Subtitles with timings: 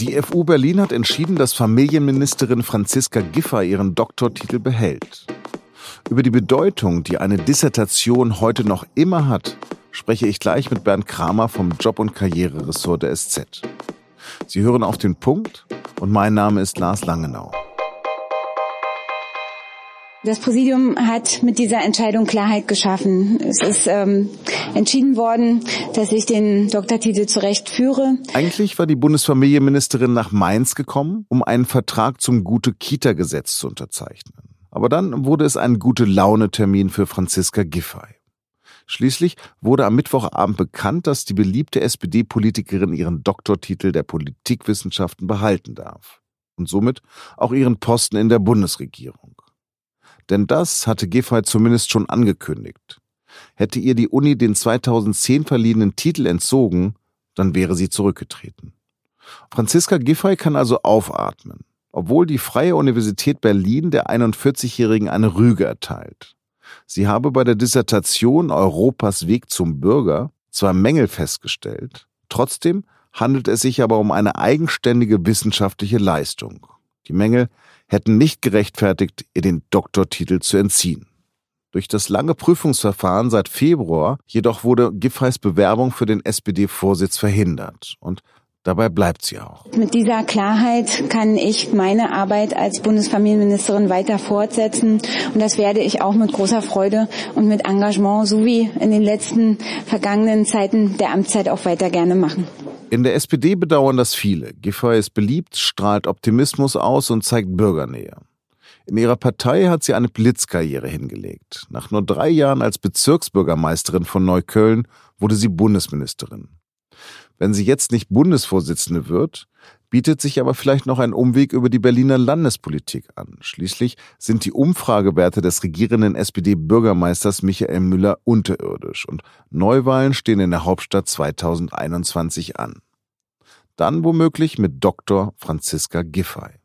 [0.00, 5.26] Die FU Berlin hat entschieden, dass Familienministerin Franziska Giffey ihren Doktortitel behält.
[6.08, 9.58] Über die Bedeutung, die eine Dissertation heute noch immer hat,
[9.90, 13.60] spreche ich gleich mit Bernd Kramer vom Job- und Karriereressort der SZ.
[14.46, 15.66] Sie hören auf den Punkt
[16.00, 17.52] und mein Name ist Lars Langenau.
[20.22, 23.40] Das Präsidium hat mit dieser Entscheidung Klarheit geschaffen.
[23.40, 24.28] Es ist ähm,
[24.74, 25.64] entschieden worden,
[25.94, 28.18] dass ich den Doktortitel zurecht führe.
[28.34, 34.34] Eigentlich war die Bundesfamilienministerin nach Mainz gekommen, um einen Vertrag zum Gute-Kita-Gesetz zu unterzeichnen.
[34.70, 38.16] Aber dann wurde es ein Gute-Laune-Termin für Franziska Giffey.
[38.86, 46.20] Schließlich wurde am Mittwochabend bekannt, dass die beliebte SPD-Politikerin ihren Doktortitel der Politikwissenschaften behalten darf.
[46.56, 47.00] Und somit
[47.38, 49.39] auch ihren Posten in der Bundesregierung.
[50.28, 53.00] Denn das hatte Giffey zumindest schon angekündigt.
[53.54, 56.94] Hätte ihr die Uni den 2010 verliehenen Titel entzogen,
[57.34, 58.72] dann wäre sie zurückgetreten.
[59.52, 61.60] Franziska Giffey kann also aufatmen,
[61.92, 66.34] obwohl die Freie Universität Berlin der 41-Jährigen eine Rüge erteilt.
[66.86, 73.60] Sie habe bei der Dissertation Europas Weg zum Bürger zwar Mängel festgestellt, trotzdem handelt es
[73.60, 76.66] sich aber um eine eigenständige wissenschaftliche Leistung.
[77.06, 77.48] Die Mängel
[77.90, 81.06] hätten nicht gerechtfertigt, ihr den Doktortitel zu entziehen.
[81.72, 88.22] Durch das lange Prüfungsverfahren seit Februar jedoch wurde Giffey's Bewerbung für den SPD-Vorsitz verhindert und
[88.62, 89.64] Dabei bleibt sie auch.
[89.74, 95.00] Mit dieser Klarheit kann ich meine Arbeit als Bundesfamilienministerin weiter fortsetzen.
[95.32, 99.00] Und das werde ich auch mit großer Freude und mit Engagement, so wie in den
[99.00, 102.46] letzten vergangenen Zeiten der Amtszeit auch weiter gerne machen.
[102.90, 104.52] In der SPD bedauern das viele.
[104.52, 108.16] Giffey ist beliebt, strahlt Optimismus aus und zeigt Bürgernähe.
[108.84, 111.66] In ihrer Partei hat sie eine Blitzkarriere hingelegt.
[111.70, 114.86] Nach nur drei Jahren als Bezirksbürgermeisterin von Neukölln
[115.18, 116.48] wurde sie Bundesministerin.
[117.40, 119.48] Wenn sie jetzt nicht Bundesvorsitzende wird,
[119.88, 123.38] bietet sich aber vielleicht noch ein Umweg über die Berliner Landespolitik an.
[123.40, 130.66] Schließlich sind die Umfragewerte des regierenden SPD-Bürgermeisters Michael Müller unterirdisch und Neuwahlen stehen in der
[130.66, 132.74] Hauptstadt 2021 an.
[133.76, 135.32] Dann womöglich mit Dr.
[135.38, 136.60] Franziska Giffey.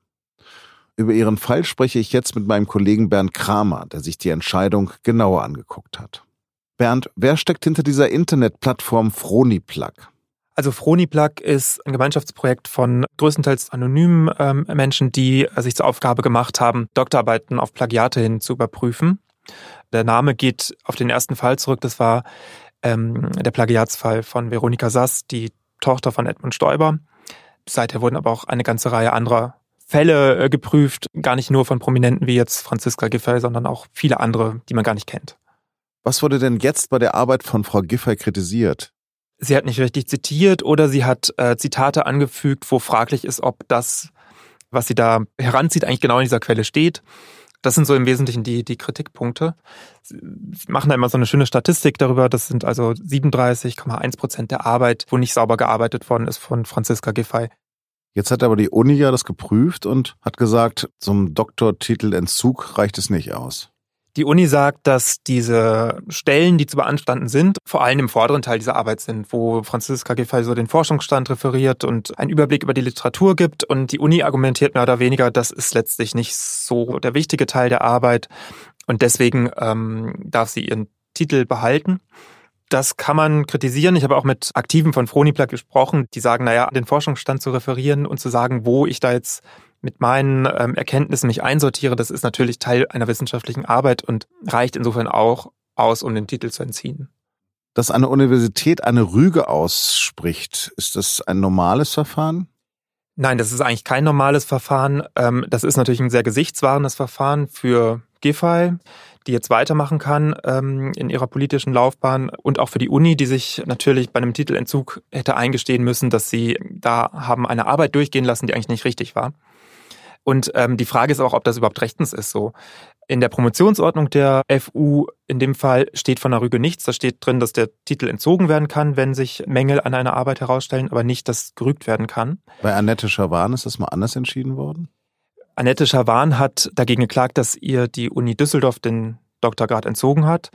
[0.97, 4.91] Über ihren Fall spreche ich jetzt mit meinem Kollegen Bernd Kramer, der sich die Entscheidung
[5.03, 6.25] genauer angeguckt hat.
[6.77, 10.14] Bernd, wer steckt hinter dieser Internetplattform Froniplug?
[10.55, 16.21] Also Froniplug ist ein Gemeinschaftsprojekt von größtenteils anonymen ähm, Menschen, die äh, sich zur Aufgabe
[16.21, 19.19] gemacht haben, Doktorarbeiten auf Plagiate hin zu überprüfen.
[19.91, 21.81] Der Name geht auf den ersten Fall zurück.
[21.81, 22.23] Das war
[22.83, 25.51] ähm, der Plagiatsfall von Veronika Sass, die
[25.81, 26.99] Tochter von Edmund Stoiber.
[27.67, 29.55] Seither wurden aber auch eine ganze Reihe anderer
[29.85, 34.21] Fälle äh, geprüft, gar nicht nur von Prominenten wie jetzt Franziska Giffey, sondern auch viele
[34.21, 35.37] andere, die man gar nicht kennt.
[36.03, 38.94] Was wurde denn jetzt bei der Arbeit von Frau Giffey kritisiert?
[39.37, 43.67] Sie hat nicht richtig zitiert oder sie hat äh, Zitate angefügt, wo fraglich ist, ob
[43.67, 44.09] das,
[44.71, 47.03] was sie da heranzieht, eigentlich genau in dieser Quelle steht.
[47.61, 49.55] Das sind so im Wesentlichen die, die Kritikpunkte.
[50.03, 50.19] Sie
[50.67, 52.29] machen da immer so eine schöne Statistik darüber.
[52.29, 57.11] Das sind also 37,1 Prozent der Arbeit, wo nicht sauber gearbeitet worden ist von Franziska
[57.11, 57.49] Giffey.
[58.13, 63.09] Jetzt hat aber die Uni ja das geprüft und hat gesagt, zum Doktortitelentzug reicht es
[63.09, 63.71] nicht aus.
[64.17, 68.59] Die Uni sagt, dass diese Stellen, die zu beanstanden sind, vor allem im vorderen Teil
[68.59, 72.81] dieser Arbeit sind, wo Franziska Giffey so den Forschungsstand referiert und einen Überblick über die
[72.81, 73.65] Literatur gibt.
[73.65, 77.67] Und die Uni argumentiert mehr oder weniger, das ist letztlich nicht so der wichtige Teil
[77.67, 78.29] der Arbeit.
[78.87, 81.99] Und deswegen ähm, darf sie ihren Titel behalten.
[82.69, 83.97] Das kann man kritisieren.
[83.97, 88.05] Ich habe auch mit Aktiven von Froniplag gesprochen, die sagen, naja, den Forschungsstand zu referieren
[88.05, 89.43] und zu sagen, wo ich da jetzt
[89.85, 94.75] mit meinen ähm, Erkenntnissen mich einsortiere, das ist natürlich Teil einer wissenschaftlichen Arbeit und reicht
[94.75, 97.09] insofern auch aus, um den Titel zu entziehen.
[97.75, 102.47] Dass eine Universität eine Rüge ausspricht, ist das ein normales Verfahren?
[103.15, 105.03] Nein, das ist eigentlich kein normales Verfahren.
[105.15, 108.73] Ähm, das ist natürlich ein sehr gesichtswahrendes Verfahren für Giffey,
[109.27, 113.27] die jetzt weitermachen kann ähm, in ihrer politischen Laufbahn und auch für die Uni, die
[113.27, 118.25] sich natürlich bei einem Titelentzug hätte eingestehen müssen, dass sie da haben eine Arbeit durchgehen
[118.25, 119.33] lassen, die eigentlich nicht richtig war.
[120.25, 122.51] Und ähm, die Frage ist auch, ob das überhaupt rechtens ist so.
[123.07, 126.83] In der Promotionsordnung der FU in dem Fall steht von der Rüge nichts.
[126.83, 130.41] Da steht drin, dass der Titel entzogen werden kann, wenn sich Mängel an einer Arbeit
[130.41, 132.39] herausstellen, aber nicht, dass gerügt werden kann.
[132.63, 134.89] Bei Annette Schawan ist das mal anders entschieden worden?
[135.55, 140.49] Annette Schawan hat dagegen geklagt, dass ihr die Uni Düsseldorf den Doktorgrad entzogen hat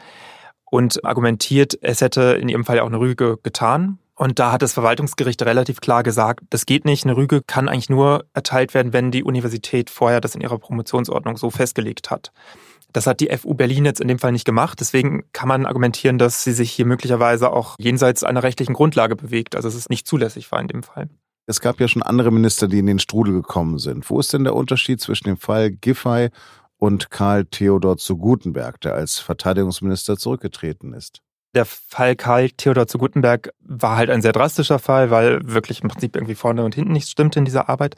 [0.64, 4.00] und argumentiert, es hätte in ihrem Fall auch eine Rüge getan.
[4.20, 7.06] Und da hat das Verwaltungsgericht relativ klar gesagt, das geht nicht.
[7.06, 11.38] Eine Rüge kann eigentlich nur erteilt werden, wenn die Universität vorher das in ihrer Promotionsordnung
[11.38, 12.30] so festgelegt hat.
[12.92, 14.78] Das hat die FU Berlin jetzt in dem Fall nicht gemacht.
[14.78, 19.56] Deswegen kann man argumentieren, dass sie sich hier möglicherweise auch jenseits einer rechtlichen Grundlage bewegt.
[19.56, 21.08] Also es ist nicht zulässig war in dem Fall.
[21.46, 24.10] Es gab ja schon andere Minister, die in den Strudel gekommen sind.
[24.10, 26.28] Wo ist denn der Unterschied zwischen dem Fall Giffey
[26.76, 31.22] und Karl Theodor zu Gutenberg, der als Verteidigungsminister zurückgetreten ist?
[31.54, 35.88] Der Fall Karl Theodor zu Gutenberg war halt ein sehr drastischer Fall, weil wirklich im
[35.88, 37.96] Prinzip irgendwie vorne und hinten nichts stimmte in dieser Arbeit.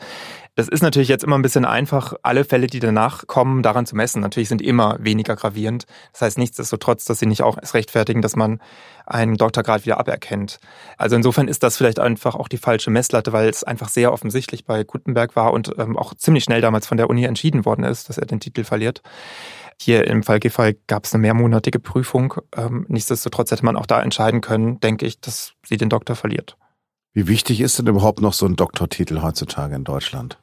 [0.54, 3.94] Das ist natürlich jetzt immer ein bisschen einfach, alle Fälle, die danach kommen, daran zu
[3.94, 4.22] messen.
[4.22, 5.84] Natürlich sind immer weniger gravierend.
[6.12, 8.58] Das heißt nichtsdestotrotz, dass sie nicht auch es rechtfertigen, dass man
[9.04, 10.58] einen Doktorgrad wieder aberkennt.
[10.96, 14.64] Also insofern ist das vielleicht einfach auch die falsche Messlatte, weil es einfach sehr offensichtlich
[14.64, 18.08] bei Gutenberg war und ähm, auch ziemlich schnell damals von der Uni entschieden worden ist,
[18.08, 19.02] dass er den Titel verliert.
[19.84, 22.34] Hier im Fall Giffey gab es eine mehrmonatige Prüfung.
[22.56, 26.56] Ähm, nichtsdestotrotz hätte man auch da entscheiden können, denke ich, dass sie den Doktor verliert.
[27.14, 30.38] Wie wichtig ist denn überhaupt noch so ein Doktortitel heutzutage in Deutschland?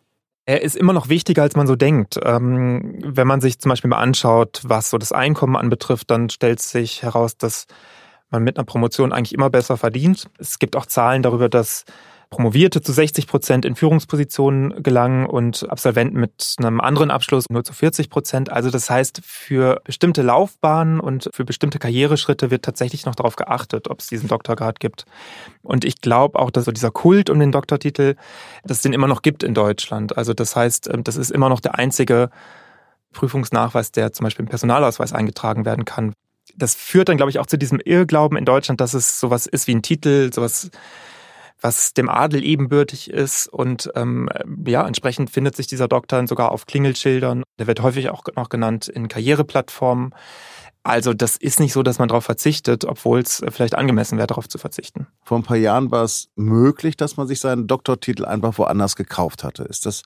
[0.46, 2.20] Er ist immer noch wichtiger, als man so denkt.
[2.22, 6.60] Ähm, wenn man sich zum Beispiel mal anschaut, was so das Einkommen anbetrifft, dann stellt
[6.60, 7.66] sich heraus, dass
[8.30, 10.30] man mit einer Promotion eigentlich immer besser verdient.
[10.38, 11.86] Es gibt auch Zahlen darüber, dass
[12.30, 17.74] Promovierte zu 60 Prozent in Führungspositionen gelangen und Absolventen mit einem anderen Abschluss nur zu
[17.74, 18.52] 40 Prozent.
[18.52, 23.90] Also das heißt, für bestimmte Laufbahnen und für bestimmte Karriereschritte wird tatsächlich noch darauf geachtet,
[23.90, 25.06] ob es diesen Doktorgrad gibt.
[25.64, 28.16] Und ich glaube auch, dass so dieser Kult um den Doktortitel,
[28.64, 30.16] dass es den immer noch gibt in Deutschland.
[30.16, 32.30] Also das heißt, ähm, das ist immer noch der einzige
[33.12, 36.14] Prüfungsnachweis, der zum Beispiel im Personalausweis eingetragen werden kann.
[36.56, 39.66] Das führt dann, glaube ich, auch zu diesem Irrglauben in Deutschland, dass es sowas ist
[39.66, 40.70] wie ein Titel, sowas
[41.62, 43.48] was dem Adel ebenbürtig ist.
[43.48, 44.30] Und ähm,
[44.66, 47.44] ja, entsprechend findet sich dieser Doktor sogar auf Klingelschildern.
[47.58, 50.14] Der wird häufig auch noch genannt in Karriereplattformen.
[50.84, 54.48] Also das ist nicht so, dass man darauf verzichtet, obwohl es vielleicht angemessen wäre, darauf
[54.48, 55.08] zu verzichten.
[55.24, 59.44] Vor ein paar Jahren war es möglich, dass man sich seinen Doktortitel einfach woanders gekauft
[59.44, 59.64] hatte.
[59.64, 60.04] Ist das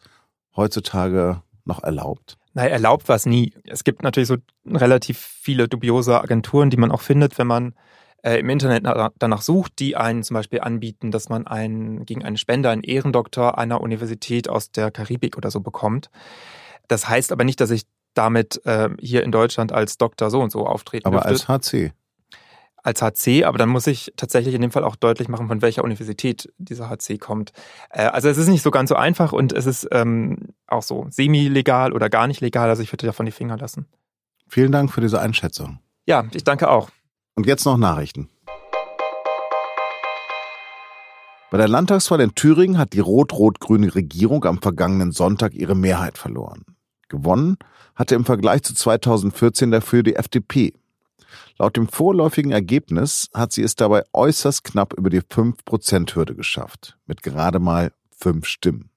[0.56, 2.38] heutzutage noch erlaubt?
[2.54, 3.54] Nein, erlaubt war es nie.
[3.66, 7.76] Es gibt natürlich so relativ viele dubiose Agenturen, die man auch findet, wenn man
[8.24, 8.86] äh, im Internet
[9.20, 13.58] danach sucht, die einen zum Beispiel anbieten, dass man einen, gegen eine Spende einen Ehrendoktor
[13.58, 16.10] einer Universität aus der Karibik oder so bekommt.
[16.88, 17.84] Das heißt aber nicht, dass ich
[18.14, 21.50] damit äh, hier in Deutschland als Doktor so und so auftreten Aber dürfte.
[21.50, 21.92] als HC.
[22.78, 25.84] Als HC, aber dann muss ich tatsächlich in dem Fall auch deutlich machen, von welcher
[25.84, 27.52] Universität dieser HC kommt.
[27.90, 31.08] Äh, also es ist nicht so ganz so einfach und es ist ähm, auch so
[31.10, 33.88] semi-legal oder gar nicht legal, also ich würde davon die Finger lassen.
[34.48, 35.80] Vielen Dank für diese Einschätzung.
[36.06, 36.90] Ja, ich danke auch.
[37.36, 38.30] Und jetzt noch Nachrichten.
[41.50, 46.66] Bei der Landtagswahl in Thüringen hat die rot-rot-grüne Regierung am vergangenen Sonntag ihre Mehrheit verloren.
[47.10, 47.58] Gewonnen
[47.96, 50.74] hatte im Vergleich zu 2014 dafür die FDP.
[51.60, 57.22] Laut dem vorläufigen Ergebnis hat sie es dabei äußerst knapp über die 5%-Hürde geschafft, mit
[57.22, 58.90] gerade mal fünf Stimmen.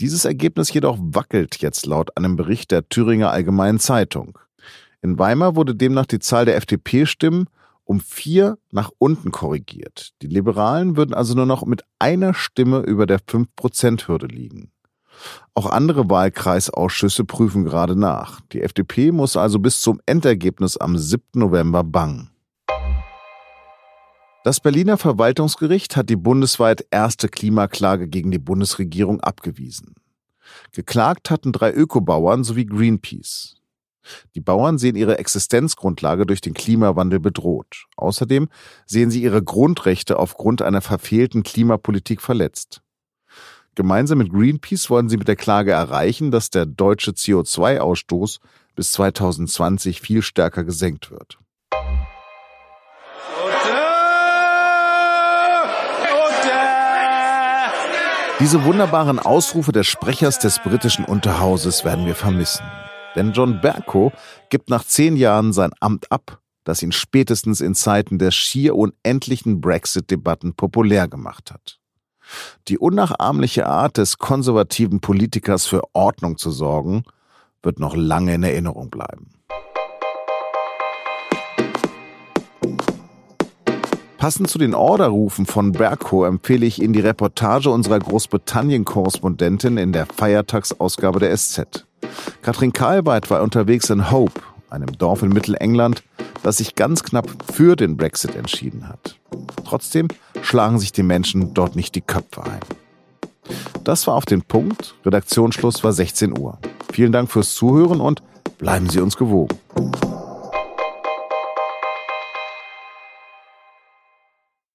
[0.00, 4.38] Dieses Ergebnis jedoch wackelt jetzt laut einem Bericht der Thüringer Allgemeinen Zeitung.
[5.04, 7.50] In Weimar wurde demnach die Zahl der FDP-Stimmen
[7.84, 10.14] um vier nach unten korrigiert.
[10.22, 14.70] Die Liberalen würden also nur noch mit einer Stimme über der 5%-Hürde liegen.
[15.52, 18.40] Auch andere Wahlkreisausschüsse prüfen gerade nach.
[18.52, 21.22] Die FDP muss also bis zum Endergebnis am 7.
[21.34, 22.30] November bangen.
[24.42, 29.96] Das Berliner Verwaltungsgericht hat die bundesweit erste Klimaklage gegen die Bundesregierung abgewiesen.
[30.72, 33.60] Geklagt hatten drei Ökobauern sowie Greenpeace.
[34.34, 37.86] Die Bauern sehen ihre Existenzgrundlage durch den Klimawandel bedroht.
[37.96, 38.48] Außerdem
[38.86, 42.82] sehen sie ihre Grundrechte aufgrund einer verfehlten Klimapolitik verletzt.
[43.74, 48.38] Gemeinsam mit Greenpeace wollen sie mit der Klage erreichen, dass der deutsche CO2-Ausstoß
[48.76, 51.38] bis 2020 viel stärker gesenkt wird.
[58.40, 62.64] Diese wunderbaren Ausrufe des Sprechers des britischen Unterhauses werden wir vermissen.
[63.14, 64.12] Denn John Bercow
[64.50, 69.60] gibt nach zehn Jahren sein Amt ab, das ihn spätestens in Zeiten der schier unendlichen
[69.60, 71.78] Brexit-Debatten populär gemacht hat.
[72.68, 77.04] Die unnachahmliche Art des konservativen Politikers für Ordnung zu sorgen,
[77.62, 79.30] wird noch lange in Erinnerung bleiben.
[84.18, 90.06] Passend zu den Orderrufen von Berko empfehle ich Ihnen die Reportage unserer Großbritannien-Korrespondentin in der
[90.06, 91.86] Feiertagsausgabe der SZ.
[92.42, 94.40] Katrin Karlweit war unterwegs in Hope,
[94.70, 96.02] einem Dorf in Mittelengland,
[96.42, 99.18] das sich ganz knapp für den Brexit entschieden hat.
[99.64, 100.08] Trotzdem
[100.42, 102.60] schlagen sich die Menschen dort nicht die Köpfe ein.
[103.82, 104.94] Das war auf den Punkt.
[105.04, 106.58] Redaktionsschluss war 16 Uhr.
[106.92, 108.22] Vielen Dank fürs Zuhören und
[108.58, 109.58] bleiben Sie uns gewogen.